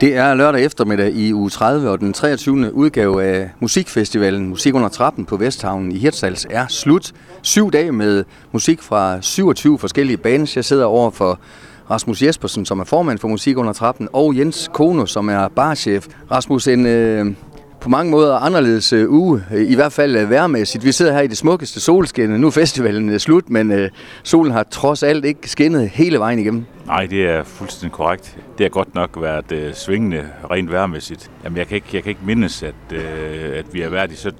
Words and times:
Det 0.00 0.16
er 0.16 0.34
lørdag 0.34 0.64
eftermiddag 0.64 1.12
i 1.12 1.34
uge 1.34 1.50
30, 1.50 1.90
og 1.90 2.00
den 2.00 2.12
23. 2.12 2.74
udgave 2.74 3.24
af 3.24 3.50
musikfestivalen 3.60 4.48
Musik 4.48 4.74
under 4.74 4.88
trappen 4.88 5.24
på 5.24 5.36
Vesthavnen 5.36 5.92
i 5.92 5.98
Hirtshals 5.98 6.46
er 6.50 6.66
slut. 6.68 7.12
Syv 7.42 7.70
dage 7.70 7.92
med 7.92 8.24
musik 8.52 8.82
fra 8.82 9.20
27 9.20 9.78
forskellige 9.78 10.16
bands. 10.16 10.56
Jeg 10.56 10.64
sidder 10.64 10.84
over 10.84 11.10
for 11.10 11.40
Rasmus 11.90 12.22
Jespersen, 12.22 12.66
som 12.66 12.80
er 12.80 12.84
formand 12.84 13.18
for 13.18 13.28
Musik 13.28 13.56
under 13.56 13.72
trappen, 13.72 14.08
og 14.12 14.38
Jens 14.38 14.70
Kono, 14.72 15.06
som 15.06 15.28
er 15.28 15.48
barchef. 15.48 16.06
Rasmus, 16.30 16.68
en 16.68 16.86
øh, 16.86 17.26
på 17.88 17.90
mange 17.90 18.10
måder 18.10 18.36
anderledes 18.36 18.92
øh, 18.92 19.10
uge, 19.10 19.44
øh, 19.54 19.70
i 19.70 19.74
hvert 19.74 19.92
fald 19.92 20.16
øh, 20.16 20.30
værmæssigt. 20.30 20.84
Vi 20.84 20.92
sidder 20.92 21.12
her 21.12 21.20
i 21.20 21.26
det 21.26 21.36
smukkeste 21.36 21.80
solskin. 21.80 22.30
Nu 22.30 22.46
er 22.46 22.50
festivalen 22.50 23.10
øh, 23.10 23.18
slut, 23.18 23.50
men 23.50 23.72
øh, 23.72 23.90
solen 24.22 24.52
har 24.52 24.62
trods 24.62 25.02
alt 25.02 25.24
ikke 25.24 25.50
skinnet 25.50 25.88
hele 25.88 26.18
vejen 26.18 26.38
igennem. 26.38 26.64
Nej, 26.86 27.06
det 27.06 27.30
er 27.30 27.44
fuldstændig 27.44 27.92
korrekt. 27.92 28.38
Det 28.58 28.64
har 28.64 28.68
godt 28.68 28.94
nok 28.94 29.10
været 29.20 29.52
øh, 29.52 29.74
svingende 29.74 30.24
rent 30.50 30.72
værmæssigt. 30.72 31.30
Jamen, 31.44 31.56
jeg 31.56 31.66
kan 31.66 31.74
ikke, 31.74 31.86
jeg 31.92 32.02
kan 32.02 32.10
ikke 32.10 32.20
mindes, 32.24 32.62
at, 32.62 32.74
øh, 32.92 33.58
at 33.58 33.74
vi 33.74 33.80
har 33.80 33.90
været 33.90 34.12
i 34.12 34.16
så 34.16 34.32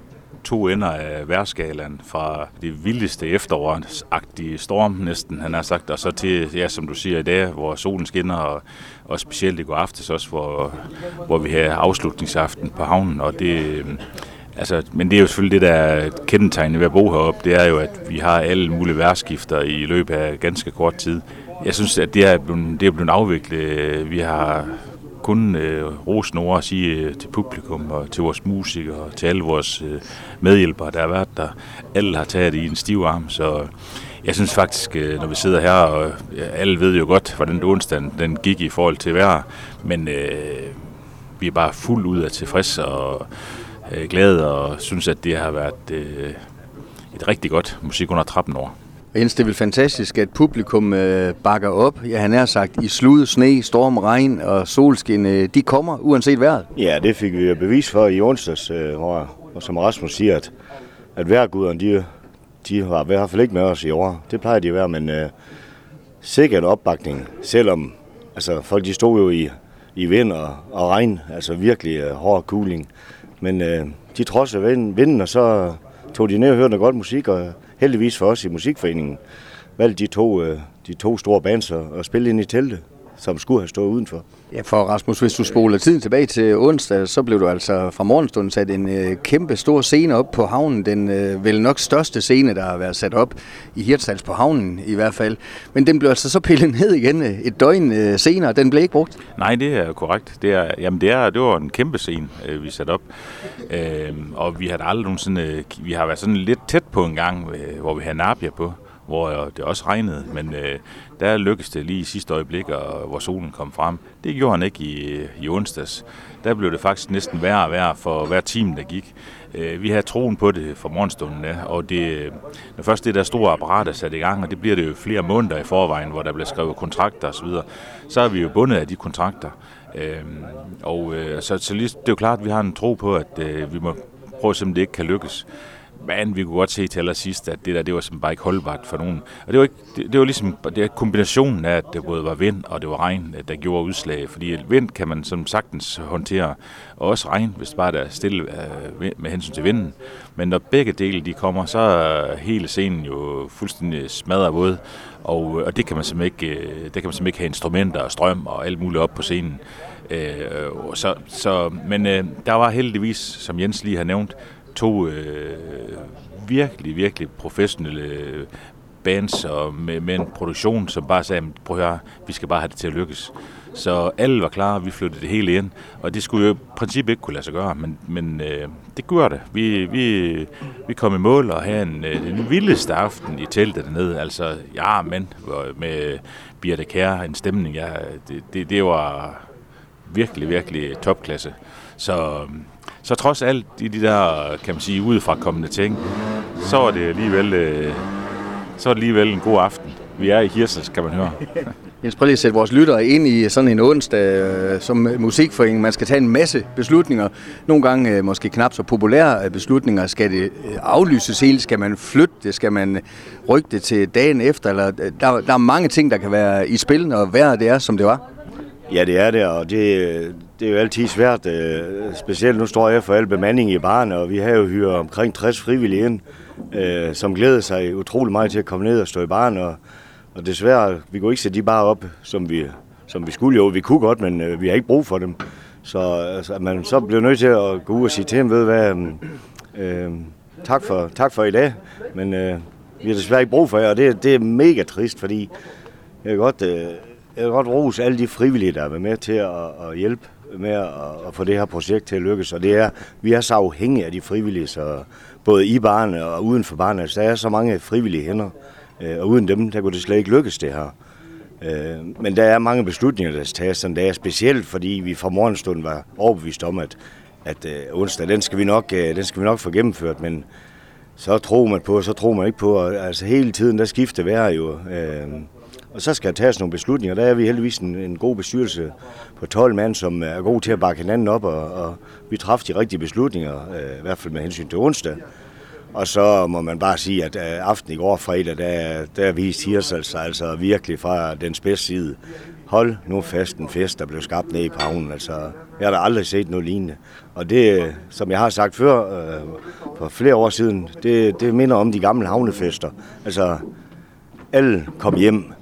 to 0.43 0.67
ender 0.67 0.87
af 0.87 1.27
værskalaen 1.27 2.01
fra 2.03 2.47
det 2.61 2.85
vildeste 2.85 3.27
efterårsagtige 3.27 4.57
storm 4.57 4.91
næsten, 4.91 5.41
han 5.41 5.53
har 5.53 5.61
sagt, 5.61 5.89
og 5.89 5.99
så 5.99 6.11
til, 6.11 6.49
ja, 6.55 6.67
som 6.67 6.87
du 6.87 6.93
siger 6.93 7.19
i 7.19 7.23
dag, 7.23 7.47
hvor 7.47 7.75
solen 7.75 8.05
skinner, 8.05 8.35
og, 8.35 8.61
og 9.05 9.19
specielt 9.19 9.59
i 9.59 9.63
går 9.63 9.75
aftes 9.75 10.09
også, 10.09 10.29
hvor, 10.29 10.73
hvor 11.25 11.37
vi 11.37 11.49
har 11.49 11.73
afslutningsaften 11.73 12.69
på 12.69 12.83
havnen, 12.83 13.21
og 13.21 13.39
det, 13.39 13.65
øh, 13.65 13.85
Altså, 14.57 14.83
men 14.93 15.11
det 15.11 15.17
er 15.17 15.21
jo 15.21 15.27
selvfølgelig 15.27 15.61
det, 15.61 15.69
der 15.69 15.73
er 15.73 16.09
kendetegnende 16.27 16.79
ved 16.79 16.85
at 16.85 16.91
bo 16.91 17.11
heroppe, 17.11 17.49
det 17.49 17.61
er 17.61 17.65
jo, 17.65 17.77
at 17.77 18.01
vi 18.09 18.17
har 18.17 18.39
alle 18.39 18.69
mulige 18.69 18.97
værskifter 18.97 19.61
i 19.61 19.85
løbet 19.85 20.13
af 20.13 20.39
ganske 20.39 20.71
kort 20.71 20.95
tid. 20.95 21.21
Jeg 21.65 21.75
synes, 21.75 21.97
at 21.97 22.13
det 22.13 22.25
er 22.25 22.37
blevet, 22.37 22.79
det 22.81 22.87
er 22.87 22.91
blevet 22.91 23.09
afviklet. 23.09 24.11
Vi 24.11 24.19
har 24.19 24.67
kun 25.23 25.55
øh, 25.55 26.07
rosende 26.07 26.41
ord 26.41 26.57
at 26.57 26.63
sige 26.63 26.95
øh, 26.95 27.15
til 27.15 27.27
publikum 27.27 27.91
og 27.91 28.11
til 28.11 28.23
vores 28.23 28.45
musikere 28.45 28.95
og 28.95 29.15
til 29.15 29.27
alle 29.27 29.43
vores 29.43 29.81
øh, 29.81 30.01
medhjælpere, 30.41 30.91
der 30.91 30.99
har 30.99 31.07
været 31.07 31.37
der. 31.37 31.47
Alle 31.95 32.17
har 32.17 32.23
taget 32.23 32.53
det 32.53 32.59
i 32.59 32.65
en 32.65 32.75
stiv 32.75 33.01
arm, 33.01 33.29
så 33.29 33.67
jeg 34.25 34.35
synes 34.35 34.53
faktisk, 34.53 34.95
øh, 34.95 35.19
når 35.19 35.27
vi 35.27 35.35
sidder 35.35 35.61
her, 35.61 35.71
og 35.71 36.11
ja, 36.35 36.43
alle 36.43 36.79
ved 36.79 36.97
jo 36.97 37.05
godt, 37.05 37.35
hvordan 37.35 37.63
onsdagen 37.63 38.13
den 38.19 38.35
gik 38.35 38.61
i 38.61 38.69
forhold 38.69 38.97
til 38.97 39.13
vejr, 39.13 39.41
men 39.83 40.07
øh, 40.07 40.67
vi 41.39 41.47
er 41.47 41.51
bare 41.51 41.73
fuld 41.73 42.05
ud 42.05 42.19
af 42.19 42.31
tilfreds 42.31 42.77
og 42.77 43.27
øh, 43.91 44.09
glade 44.09 44.53
og 44.53 44.81
synes, 44.81 45.07
at 45.07 45.23
det 45.23 45.37
har 45.37 45.51
været 45.51 45.91
øh, 45.91 46.33
et 47.15 47.27
rigtig 47.27 47.51
godt 47.51 47.79
musik 47.81 48.11
under 48.11 48.23
trappen 48.23 48.55
over. 48.55 48.69
Jens, 49.15 49.35
det 49.35 49.43
er 49.43 49.45
vel 49.45 49.53
fantastisk, 49.53 50.17
at 50.17 50.29
publikum 50.29 50.93
øh, 50.93 51.33
bakker 51.43 51.69
op. 51.69 51.99
Ja, 52.05 52.17
han 52.17 52.33
er 52.33 52.45
sagt, 52.45 52.83
i 52.83 52.87
slud, 52.87 53.25
sne, 53.25 53.63
storm, 53.63 53.97
regn 53.97 54.41
og 54.41 54.67
solskin, 54.67 55.25
øh, 55.25 55.49
de 55.53 55.61
kommer 55.61 55.97
uanset 55.97 56.39
vejret. 56.39 56.65
Ja, 56.77 56.99
det 57.03 57.15
fik 57.15 57.33
vi 57.33 57.53
bevis 57.53 57.91
for 57.91 58.07
i 58.07 58.21
onsdags, 58.21 58.71
øh, 58.71 58.95
hvor, 58.95 59.35
og 59.55 59.63
som 59.63 59.77
Rasmus 59.77 60.15
siger, 60.15 60.35
at, 60.35 60.51
at 61.15 61.29
vejrguderne, 61.29 61.79
de, 61.79 62.05
de 62.69 62.89
var 62.89 63.03
i 63.03 63.05
hvert 63.05 63.29
fald 63.29 63.41
ikke 63.41 63.53
med 63.53 63.61
os 63.61 63.83
i 63.83 63.89
år. 63.89 64.25
Det 64.31 64.41
plejer 64.41 64.59
de 64.59 64.67
at 64.67 64.73
være, 64.73 64.89
men 64.89 65.09
øh, 65.09 65.29
sikkert 66.21 66.63
opbakning, 66.63 67.27
selvom 67.41 67.93
altså, 68.35 68.61
folk 68.61 68.85
de 68.85 68.93
stod 68.93 69.19
jo 69.19 69.29
i, 69.29 69.49
i 69.95 70.05
vind 70.05 70.31
og, 70.31 70.49
og 70.71 70.89
regn, 70.89 71.19
altså 71.33 71.53
virkelig 71.53 71.97
øh, 71.97 72.11
hård 72.11 72.45
kuling. 72.45 72.87
Men 73.39 73.61
øh, 73.61 73.85
de 74.17 74.23
trodsede 74.23 74.63
vinden, 74.95 75.21
og 75.21 75.29
så 75.29 75.73
tog 76.13 76.29
de 76.29 76.37
ned 76.37 76.49
og 76.49 76.55
hørte 76.55 76.69
noget 76.69 76.81
godt 76.81 76.95
musik, 76.95 77.27
og 77.27 77.53
heldigvis 77.79 78.17
for 78.17 78.25
os 78.25 78.45
i 78.45 78.49
Musikforeningen 78.49 79.17
valgte 79.77 80.03
de 80.03 80.07
to, 80.07 80.43
øh, 80.43 80.59
de 80.87 80.93
to 80.93 81.17
store 81.17 81.41
bands 81.41 81.71
at 81.71 82.05
spille 82.05 82.29
ind 82.29 82.39
i 82.39 82.45
teltet 82.45 82.83
som 83.19 83.37
skulle 83.37 83.61
have 83.61 83.67
stået 83.67 83.87
udenfor. 83.87 84.23
Ja, 84.53 84.61
for 84.61 84.83
Rasmus, 84.83 85.19
hvis 85.19 85.33
du 85.33 85.43
spoler 85.43 85.77
tiden 85.77 86.01
tilbage 86.01 86.25
til 86.25 86.57
onsdag, 86.57 87.07
så 87.07 87.23
blev 87.23 87.39
du 87.39 87.47
altså 87.47 87.89
fra 87.91 88.03
morgenstunden 88.03 88.51
sat 88.51 88.71
en 88.71 88.89
øh, 88.89 89.15
kæmpe 89.23 89.55
stor 89.55 89.81
scene 89.81 90.15
op 90.15 90.31
på 90.31 90.45
havnen. 90.45 90.85
Den 90.85 91.09
øh, 91.09 91.45
vel 91.45 91.61
nok 91.61 91.79
største 91.79 92.21
scene, 92.21 92.55
der 92.55 92.63
har 92.63 92.77
været 92.77 92.95
sat 92.95 93.13
op 93.13 93.33
i 93.75 93.83
Hirtshals 93.83 94.23
på 94.23 94.33
havnen 94.33 94.79
i 94.85 94.95
hvert 94.95 95.13
fald. 95.13 95.37
Men 95.73 95.87
den 95.87 95.99
blev 95.99 96.09
altså 96.09 96.29
så 96.29 96.39
pillet 96.39 96.71
ned 96.71 96.93
igen 96.93 97.21
øh, 97.21 97.39
et 97.39 97.59
døgn 97.59 97.91
øh, 97.91 98.19
senere. 98.19 98.53
Den 98.53 98.69
blev 98.69 98.81
ikke 98.81 98.91
brugt. 98.91 99.17
Nej, 99.37 99.55
det 99.55 99.77
er 99.77 99.93
korrekt. 99.93 100.37
Det, 100.41 100.53
er, 100.53 100.71
jamen 100.77 101.01
det, 101.01 101.11
er, 101.11 101.29
det 101.29 101.41
var 101.41 101.57
en 101.57 101.69
kæmpe 101.69 101.97
scene, 101.97 102.27
øh, 102.47 102.63
vi 102.63 102.71
satte 102.71 102.91
op. 102.91 103.01
Øh, 103.69 104.13
og 104.35 104.59
vi 104.59 104.67
har 104.67 104.77
aldrig 104.77 105.03
nogensinde... 105.03 105.41
Øh, 105.41 105.63
vi 105.85 105.93
har 105.93 106.05
været 106.05 106.19
sådan 106.19 106.37
lidt 106.37 106.59
tæt 106.67 106.83
på 106.83 107.05
en 107.05 107.15
gang, 107.15 107.49
øh, 107.55 107.81
hvor 107.81 107.95
vi 107.95 108.03
havde 108.03 108.17
Nabia 108.17 108.49
på 108.49 108.73
hvor 109.09 109.29
øh, 109.29 109.51
det 109.57 109.65
også 109.65 109.83
regnede, 109.87 110.25
men 110.33 110.53
øh, 110.53 110.79
der 111.19 111.37
lykkedes 111.37 111.69
det 111.69 111.85
lige 111.85 111.99
i 111.99 112.03
sidste 112.03 112.33
øjeblik, 112.33 112.69
og, 112.69 113.01
øh, 113.01 113.09
hvor 113.09 113.19
solen 113.19 113.51
kom 113.51 113.71
frem. 113.71 113.99
Det 114.23 114.35
gjorde 114.35 114.51
han 114.51 114.63
ikke 114.63 114.83
i, 114.83 115.11
øh, 115.11 115.29
i 115.41 115.49
onsdags. 115.49 116.05
Der 116.43 116.53
blev 116.53 116.71
det 116.71 116.79
faktisk 116.79 117.11
næsten 117.11 117.41
værre 117.41 117.65
og 117.65 117.71
værre 117.71 117.95
for 117.95 118.25
hver 118.25 118.41
time, 118.41 118.75
der 118.75 118.83
gik. 118.83 119.15
Øh, 119.53 119.81
vi 119.81 119.89
havde 119.89 120.01
troen 120.01 120.35
på 120.35 120.51
det 120.51 120.77
for 120.77 120.89
morgenstunden, 120.89 121.43
ja, 121.43 121.63
og 121.65 121.89
det, 121.89 122.33
når 122.77 122.83
først 122.83 123.05
det 123.05 123.15
der 123.15 123.23
store 123.23 123.51
apparat 123.51 123.87
er 123.87 123.91
sat 123.91 124.13
i 124.13 124.17
gang, 124.17 124.43
og 124.43 124.49
det 124.49 124.61
bliver 124.61 124.75
det 124.75 124.87
jo 124.87 124.93
flere 124.93 125.21
måneder 125.21 125.57
i 125.57 125.63
forvejen, 125.63 126.09
hvor 126.09 126.23
der 126.23 126.33
bliver 126.33 126.45
skrevet 126.45 126.75
kontrakter 126.75 127.27
osv., 127.27 127.47
så 128.09 128.21
er 128.21 128.27
vi 128.27 128.41
jo 128.41 128.49
bundet 128.49 128.75
af 128.75 128.87
de 128.87 128.95
kontrakter. 128.95 129.49
Øh, 129.95 130.23
og 130.83 131.13
øh, 131.13 131.41
så, 131.41 131.57
så 131.57 131.73
lige, 131.73 131.87
det 131.87 131.95
er 131.95 132.01
jo 132.09 132.15
klart, 132.15 132.39
at 132.39 132.45
vi 132.45 132.49
har 132.49 132.59
en 132.59 132.73
tro 132.73 132.93
på, 132.93 133.15
at 133.15 133.39
øh, 133.39 133.73
vi 133.73 133.79
må 133.79 133.95
prøve 134.41 134.49
at 134.49 134.55
se, 134.55 134.65
om 134.65 134.73
det 134.73 134.81
ikke 134.81 134.93
kan 134.93 135.05
lykkes. 135.05 135.47
Men 136.05 136.35
vi 136.35 136.43
kunne 136.43 136.55
godt 136.55 136.71
se 136.71 136.87
til 136.87 136.99
allersidst, 136.99 137.49
at 137.49 137.65
det 137.65 137.75
der, 137.75 137.81
det 137.81 137.93
var 137.93 138.01
simpelthen 138.01 138.21
bare 138.21 138.31
ikke 138.31 138.43
holdbart 138.43 138.79
for 138.83 138.97
nogen. 138.97 139.21
Og 139.47 139.53
det 139.53 139.57
var, 139.57 139.63
ikke, 139.63 139.75
det, 139.95 140.11
det 140.11 140.19
var 140.19 140.25
ligesom 140.25 140.57
det 140.75 140.81
var 140.81 140.87
kombinationen 140.87 141.65
af, 141.65 141.77
at 141.77 141.85
det 141.93 142.03
både 142.03 142.23
var 142.23 142.35
vind 142.35 142.63
og 142.63 142.81
det 142.81 142.89
var 142.89 142.99
regn, 142.99 143.35
øh, 143.37 143.43
der 143.47 143.55
gjorde 143.55 143.85
udslag. 143.85 144.29
Fordi 144.29 144.57
vind 144.67 144.89
kan 144.89 145.07
man 145.07 145.23
som 145.23 145.47
sagtens 145.47 145.95
håndtere, 145.95 146.55
og 146.97 147.09
også 147.09 147.29
regn, 147.29 147.53
hvis 147.57 147.69
det 147.69 147.77
bare 147.77 147.95
er 147.95 148.09
stille 148.09 148.43
øh, 148.43 149.11
med 149.17 149.31
hensyn 149.31 149.53
til 149.53 149.63
vinden. 149.63 149.93
Men 150.35 150.47
når 150.47 150.59
begge 150.59 150.91
dele 150.91 151.21
de 151.21 151.33
kommer, 151.33 151.65
så 151.65 151.79
er 151.79 152.35
hele 152.35 152.67
scenen 152.67 153.05
jo 153.05 153.47
fuldstændig 153.49 154.09
smadret 154.09 154.53
våd. 154.53 154.77
Og, 155.23 155.59
øh, 155.59 155.65
og 155.65 155.77
det 155.77 155.85
kan 155.85 155.95
man 155.95 156.03
simpelthen 156.03 156.47
ikke, 156.49 156.61
øh, 156.61 156.83
det 156.83 156.93
kan 156.93 157.03
man 157.03 157.13
simpelthen 157.13 157.27
ikke 157.27 157.37
have 157.37 157.47
instrumenter 157.47 157.99
og 157.99 158.11
strøm 158.11 158.47
og 158.47 158.65
alt 158.65 158.79
muligt 158.79 159.01
op 159.01 159.13
på 159.15 159.21
scenen. 159.21 159.59
Øh, 160.09 160.69
så, 160.93 161.13
så, 161.27 161.69
men 161.87 162.05
øh, 162.05 162.23
der 162.45 162.53
var 162.53 162.69
heldigvis, 162.69 163.17
som 163.17 163.59
Jens 163.59 163.83
lige 163.83 163.97
har 163.97 164.03
nævnt, 164.03 164.35
to 164.79 165.07
øh, 165.07 165.57
virkelig, 166.47 166.95
virkelig 166.95 167.29
professionelle 167.29 168.45
bands 169.03 169.45
og 169.45 169.73
med, 169.73 169.99
med 170.01 170.15
en 170.15 170.25
produktion, 170.35 170.87
som 170.87 171.05
bare 171.07 171.23
sagde, 171.23 171.43
prøv 171.65 171.79
at 171.79 171.85
høre, 171.85 171.99
vi 172.27 172.33
skal 172.33 172.47
bare 172.47 172.59
have 172.59 172.67
det 172.67 172.77
til 172.77 172.87
at 172.87 172.93
lykkes. 172.93 173.33
Så 173.73 174.11
alle 174.17 174.41
var 174.41 174.49
klar, 174.49 174.79
vi 174.79 174.91
flyttede 174.91 175.21
det 175.21 175.29
hele 175.29 175.55
ind, 175.55 175.69
og 176.01 176.13
det 176.13 176.23
skulle 176.23 176.47
jo 176.47 176.53
i 176.53 176.57
princippet 176.77 177.11
ikke 177.13 177.21
kunne 177.21 177.33
lade 177.33 177.45
sig 177.45 177.53
gøre, 177.53 177.75
men, 177.75 177.97
men 178.07 178.41
øh, 178.41 178.67
det 178.97 179.07
gjorde 179.07 179.35
det. 179.35 179.41
Vi, 179.53 179.85
vi, 179.85 180.35
vi 180.87 180.93
kom 180.93 181.15
i 181.15 181.17
mål 181.17 181.51
og 181.51 181.61
havde 181.61 181.81
en, 181.81 182.05
øh, 182.05 182.21
den 182.21 182.49
vildeste 182.49 182.93
aften 182.93 183.39
i 183.39 183.45
teltet 183.45 183.85
dernede. 183.85 184.19
Altså, 184.19 184.55
ja, 184.75 185.01
men 185.01 185.33
med 185.77 186.17
Birte 186.61 186.83
Kær, 186.83 187.13
en 187.13 187.35
stemning, 187.35 187.75
ja, 187.75 187.89
det, 188.27 188.43
det, 188.53 188.69
det 188.69 188.85
var 188.85 189.37
virkelig, 190.13 190.49
virkelig 190.49 190.97
topklasse. 190.97 191.53
Så 191.97 192.47
så 193.09 193.15
trods 193.15 193.41
alt 193.41 193.65
i 193.81 193.87
de 193.87 194.01
der, 194.01 194.57
kan 194.63 194.73
man 194.75 194.81
sige, 194.81 195.01
udefra 195.01 195.35
kommende 195.35 195.67
ting, 195.67 195.97
så 196.61 196.81
er 196.81 196.91
det 196.91 197.07
alligevel, 197.07 197.53
øh, 197.53 197.93
så 198.77 198.89
er 198.89 198.93
det 198.93 199.01
alligevel 199.01 199.33
en 199.33 199.39
god 199.39 199.59
aften. 199.59 199.91
Vi 200.19 200.29
er 200.29 200.39
i 200.39 200.47
Hirsels, 200.47 200.89
kan 200.89 201.03
man 201.03 201.11
høre. 201.13 201.31
Jens, 202.03 202.15
prøv 202.15 202.25
lige 202.25 202.33
at 202.33 202.39
sætte 202.39 202.55
vores 202.55 202.71
lyttere 202.71 203.05
ind 203.05 203.27
i 203.27 203.49
sådan 203.49 203.67
en 203.67 203.79
onsdag 203.79 204.41
øh, 204.41 204.81
som 204.81 205.07
musikforening. 205.19 205.81
Man 205.81 205.91
skal 205.91 206.07
tage 206.07 206.17
en 206.17 206.29
masse 206.29 206.65
beslutninger. 206.75 207.29
Nogle 207.67 207.83
gange 207.83 208.17
øh, 208.17 208.25
måske 208.25 208.49
knap 208.49 208.73
så 208.73 208.83
populære 208.83 209.49
beslutninger. 209.49 210.07
Skal 210.07 210.31
det 210.31 210.51
aflyses 210.81 211.39
helt? 211.39 211.61
Skal 211.61 211.79
man 211.79 211.97
flytte 211.97 212.33
det? 212.43 212.55
Skal 212.55 212.71
man 212.71 213.01
rykke 213.49 213.67
det 213.71 213.83
til 213.83 214.09
dagen 214.09 214.41
efter? 214.41 214.69
Eller, 214.69 214.91
der, 214.91 215.41
der 215.41 215.53
er 215.53 215.57
mange 215.57 215.87
ting, 215.87 216.11
der 216.11 216.17
kan 216.17 216.31
være 216.31 216.69
i 216.69 216.77
spil, 216.77 217.07
når 217.07 217.25
vejret 217.25 217.59
det 217.59 217.67
er, 217.67 217.79
som 217.79 217.97
det 217.97 218.05
var. 218.05 218.29
Ja, 218.93 219.05
det 219.05 219.19
er 219.19 219.31
det, 219.31 219.45
og 219.45 219.69
det, 219.69 220.35
det 220.59 220.67
er 220.67 220.71
jo 220.71 220.77
altid 220.77 221.07
svært. 221.07 221.45
Øh, 221.45 222.15
specielt 222.15 222.57
nu 222.57 222.65
står 222.65 222.89
jeg 222.89 223.03
for 223.03 223.13
al 223.13 223.27
bemanding 223.27 223.71
i 223.71 223.77
barne, 223.77 224.17
og 224.17 224.29
vi 224.29 224.37
har 224.37 224.49
jo 224.49 224.65
hyret 224.65 224.95
omkring 224.95 225.33
60 225.33 225.61
frivillige 225.61 226.05
ind, 226.05 226.19
øh, 226.73 227.13
som 227.13 227.35
glæder 227.35 227.59
sig 227.59 227.95
utrolig 227.95 228.31
meget 228.31 228.51
til 228.51 228.59
at 228.59 228.65
komme 228.65 228.85
ned 228.85 229.01
og 229.01 229.07
stå 229.07 229.21
i 229.21 229.25
baren. 229.25 229.57
Og, 229.57 229.75
og 230.35 230.45
desværre, 230.45 230.97
vi 231.11 231.19
kunne 231.19 231.31
ikke 231.31 231.41
sætte 231.41 231.59
de 231.59 231.63
bare 231.63 231.83
op, 231.83 232.05
som 232.23 232.49
vi, 232.49 232.65
som 233.07 233.27
vi 233.27 233.31
skulle 233.31 233.57
jo. 233.57 233.67
Vi 233.67 233.81
kunne 233.81 233.99
godt, 233.99 234.21
men 234.21 234.41
øh, 234.41 234.61
vi 234.61 234.67
har 234.67 234.75
ikke 234.75 234.87
brug 234.87 235.05
for 235.05 235.17
dem. 235.17 235.35
Så 235.83 235.99
altså, 236.37 236.59
man 236.59 236.83
så 236.83 236.99
bliver 236.99 237.21
nødt 237.21 237.39
til 237.39 237.47
at 237.47 237.85
gå 237.85 237.93
ud 237.93 238.03
og 238.03 238.11
sige 238.11 238.25
til 238.25 238.37
dem, 238.37 238.49
ved 238.49 238.65
hvad, 238.65 238.95
øh, 239.77 240.05
øh 240.05 240.11
tak, 240.63 240.83
for, 240.83 241.09
tak 241.15 241.31
for 241.31 241.43
i 241.43 241.51
dag, 241.51 241.73
men 242.13 242.33
øh, 242.33 242.59
vi 243.03 243.07
har 243.07 243.15
desværre 243.15 243.41
ikke 243.41 243.49
brug 243.49 243.69
for 243.69 243.77
jer, 243.77 243.89
og 243.89 243.97
det, 243.97 244.23
det 244.23 244.35
er 244.35 244.39
mega 244.39 244.83
trist, 244.83 245.19
fordi 245.19 245.49
jeg 246.23 246.29
kan 246.31 246.37
godt... 246.37 246.61
Øh, 246.61 246.87
jeg 247.35 247.45
vil 247.47 247.53
godt 247.53 247.67
rose 247.67 248.03
alle 248.03 248.17
de 248.17 248.27
frivillige, 248.27 248.71
der 248.71 248.83
er 248.83 248.99
med 248.99 249.17
til 249.17 249.33
at, 249.33 249.89
at 249.89 249.97
hjælpe 249.97 250.27
med 250.57 250.69
at, 250.69 250.87
at 251.27 251.33
få 251.33 251.43
det 251.43 251.57
her 251.57 251.65
projekt 251.65 252.05
til 252.05 252.15
at 252.15 252.21
lykkes. 252.21 252.53
Og 252.53 252.63
det 252.63 252.75
er, 252.75 252.89
vi 253.21 253.33
er 253.33 253.41
så 253.41 253.53
afhængige 253.53 254.05
af 254.05 254.11
de 254.11 254.21
frivillige, 254.21 254.67
så 254.67 255.03
både 255.43 255.67
i 255.67 255.79
barnet 255.79 256.23
og 256.23 256.45
uden 256.45 256.63
for 256.63 256.75
barnet. 256.75 257.09
Så 257.09 257.21
der 257.21 257.29
er 257.29 257.35
så 257.35 257.49
mange 257.49 257.79
frivillige 257.79 258.23
hænder, 258.23 258.49
øh, 259.01 259.19
og 259.19 259.27
uden 259.27 259.47
dem, 259.47 259.71
der 259.71 259.81
kunne 259.81 259.93
det 259.93 260.01
slet 260.01 260.17
ikke 260.17 260.29
lykkes 260.29 260.57
det 260.57 260.73
her. 260.73 260.95
Øh, 261.61 262.21
men 262.21 262.35
der 262.35 262.43
er 262.43 262.59
mange 262.59 262.85
beslutninger, 262.85 263.33
der 263.33 263.43
tages 263.43 263.77
sådan 263.77 263.95
der, 263.95 264.13
specielt 264.13 264.65
fordi 264.65 265.01
vi 265.03 265.15
fra 265.15 265.29
morgenstunden 265.29 265.83
var 265.83 266.05
overbevist 266.17 266.63
om, 266.63 266.79
at, 266.79 266.97
at 267.45 267.65
øh, 267.65 267.83
onsdag, 267.91 268.27
den 268.27 268.41
skal, 268.41 268.59
vi 268.59 268.63
nok, 268.63 268.89
den 268.89 269.23
skal 269.23 269.39
vi 269.39 269.45
nok 269.45 269.59
få 269.59 269.71
gennemført, 269.71 270.21
men 270.21 270.45
så 271.15 271.37
tror 271.37 271.65
man 271.65 271.81
på, 271.81 272.01
så 272.01 272.13
tror 272.13 272.33
man 272.33 272.45
ikke 272.45 272.57
på, 272.57 272.73
og 272.73 272.95
altså 272.95 273.25
hele 273.25 273.51
tiden, 273.51 273.77
der 273.77 273.85
skifter 273.85 274.23
vejr 274.23 274.49
jo. 274.49 274.71
Øh, 274.71 275.27
og 275.93 276.01
så 276.01 276.13
skal 276.13 276.27
der 276.27 276.35
tages 276.35 276.59
nogle 276.59 276.71
beslutninger. 276.71 277.15
Der 277.15 277.23
er 277.23 277.33
vi 277.33 277.45
heldigvis 277.45 277.77
en, 277.77 277.95
en 277.95 278.17
god 278.17 278.35
bestyrelse 278.35 278.91
på 279.39 279.45
12 279.45 279.75
mand, 279.75 279.95
som 279.95 280.23
er 280.23 280.41
god 280.41 280.61
til 280.61 280.71
at 280.71 280.79
bakke 280.79 281.01
hinanden 281.01 281.27
op, 281.27 281.43
og, 281.43 281.73
og 281.73 281.95
vi 282.29 282.37
træffer 282.37 282.73
de 282.73 282.79
rigtige 282.79 282.99
beslutninger, 282.99 283.71
øh, 283.71 283.99
i 283.99 284.01
hvert 284.01 284.17
fald 284.17 284.33
med 284.33 284.41
hensyn 284.41 284.67
til 284.67 284.77
onsdag. 284.77 285.15
Og 285.93 286.07
så 286.07 286.47
må 286.47 286.61
man 286.61 286.79
bare 286.79 286.97
sige, 286.97 287.25
at 287.25 287.35
øh, 287.35 287.69
aften 287.69 287.93
i 287.93 287.95
går 287.95 288.17
fredag, 288.17 288.57
der, 288.57 289.05
der 289.15 289.31
viste 289.31 289.65
Hirsals 289.65 290.15
altså 290.15 290.55
virkelig 290.55 290.99
fra 290.99 291.35
den 291.35 291.53
spids 291.53 291.79
side. 291.79 292.15
Hold 292.65 292.95
nu 293.07 293.21
fast 293.21 293.57
en 293.57 293.69
fest, 293.69 293.99
der 293.99 294.05
blev 294.05 294.21
skabt 294.21 294.51
nede 294.51 294.65
i 294.65 294.69
havnen. 294.79 295.11
Altså, 295.11 295.31
jeg 295.79 295.87
har 295.87 295.91
da 295.91 295.97
aldrig 295.97 296.25
set 296.25 296.49
noget 296.49 296.65
lignende. 296.65 296.95
Og 297.35 297.49
det, 297.49 297.95
som 298.09 298.31
jeg 298.31 298.39
har 298.39 298.49
sagt 298.49 298.75
før, 298.75 299.19
øh, 299.19 299.41
for 299.97 300.09
flere 300.09 300.35
år 300.35 300.49
siden, 300.49 300.89
det, 301.03 301.39
det 301.39 301.55
minder 301.55 301.75
om 301.75 301.91
de 301.91 301.99
gamle 301.99 302.27
havnefester. 302.27 302.89
Altså, 303.25 303.57
alle 304.51 304.87
kom 304.99 305.15
hjem 305.15 305.53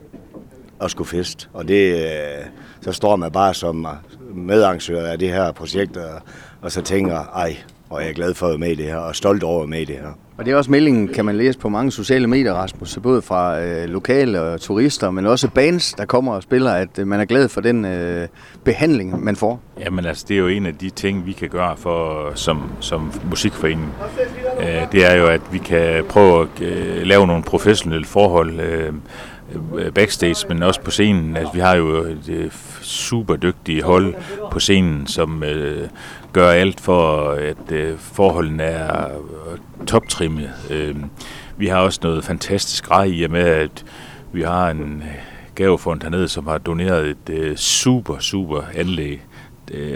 og 0.79 0.91
skulle 0.91 1.07
fest. 1.07 1.49
Og 1.53 1.67
det, 1.67 2.03
øh, 2.03 2.45
så 2.81 2.91
står 2.91 3.15
man 3.15 3.31
bare 3.31 3.53
som 3.53 3.87
medarrangør 4.35 5.05
af 5.05 5.19
det 5.19 5.29
her 5.29 5.51
projekt, 5.51 5.97
og, 5.97 6.21
og 6.61 6.71
så 6.71 6.81
tænker, 6.81 7.15
ej, 7.35 7.57
og 7.89 8.01
jeg 8.01 8.09
er 8.09 8.13
glad 8.13 8.33
for 8.33 8.45
at 8.45 8.49
være 8.49 8.59
med 8.59 8.71
i 8.71 8.75
det 8.75 8.85
her, 8.85 8.95
og 8.97 9.15
stolt 9.15 9.43
over 9.43 9.55
at 9.55 9.61
være 9.61 9.67
med 9.69 9.81
i 9.81 9.85
det 9.85 9.95
her. 9.95 10.09
Og 10.37 10.45
det 10.45 10.51
er 10.51 10.55
også 10.55 10.71
meldingen, 10.71 11.07
kan 11.07 11.25
man 11.25 11.37
læse 11.37 11.59
på 11.59 11.69
mange 11.69 11.91
sociale 11.91 12.27
medier, 12.27 12.53
Rasmus, 12.53 12.99
både 13.03 13.21
fra 13.21 13.61
øh, 13.61 13.89
lokale 13.89 14.41
og 14.41 14.61
turister, 14.61 15.11
men 15.11 15.25
også 15.25 15.49
bands, 15.49 15.93
der 15.93 16.05
kommer 16.05 16.33
og 16.33 16.43
spiller, 16.43 16.71
at 16.71 16.99
øh, 16.99 17.07
man 17.07 17.19
er 17.19 17.25
glad 17.25 17.49
for 17.49 17.61
den 17.61 17.85
øh, 17.85 18.27
behandling, 18.63 19.23
man 19.23 19.35
får. 19.35 19.61
Jamen 19.79 20.05
altså, 20.05 20.25
det 20.27 20.33
er 20.33 20.39
jo 20.39 20.47
en 20.47 20.65
af 20.65 20.75
de 20.75 20.89
ting, 20.89 21.25
vi 21.25 21.31
kan 21.31 21.49
gøre 21.49 21.77
for 21.77 22.31
som, 22.35 22.71
som 22.79 23.11
musikforening. 23.29 23.93
Øh, 24.59 24.91
det 24.91 25.05
er 25.11 25.15
jo, 25.15 25.27
at 25.27 25.41
vi 25.51 25.57
kan 25.57 26.03
prøve 26.09 26.41
at 26.41 26.61
øh, 26.61 27.01
lave 27.03 27.27
nogle 27.27 27.43
professionelle 27.43 28.05
forhold, 28.05 28.59
Øh, 28.59 28.93
Øh, 29.77 29.91
backstage, 29.91 30.47
men 30.49 30.63
også 30.63 30.81
på 30.81 30.91
scenen. 30.91 31.37
Altså, 31.37 31.53
vi 31.53 31.59
har 31.59 31.75
jo 31.75 31.87
et 31.97 32.29
øh, 32.29 32.51
super 32.81 33.35
dygtige 33.35 33.83
hold 33.83 34.15
på 34.51 34.59
scenen, 34.59 35.07
som 35.07 35.43
øh, 35.43 35.89
gør 36.33 36.49
alt 36.49 36.81
for, 36.81 37.29
at 37.31 37.71
øh, 37.71 37.97
forholdene 37.97 38.63
er 38.63 39.05
øh, 39.05 39.85
toptrimmet. 39.87 40.49
Øh, 40.71 40.95
vi 41.57 41.67
har 41.67 41.77
også 41.79 41.99
noget 42.03 42.23
fantastisk 42.23 42.85
grej 42.85 43.03
i 43.03 43.27
med, 43.27 43.41
at 43.41 43.85
vi 44.33 44.41
har 44.41 44.69
en 44.69 45.03
gavefond 45.55 46.01
hernede, 46.01 46.27
som 46.27 46.47
har 46.47 46.57
doneret 46.57 47.07
et 47.07 47.29
øh, 47.29 47.55
super, 47.55 48.19
super 48.19 48.61
anlæg 48.75 49.21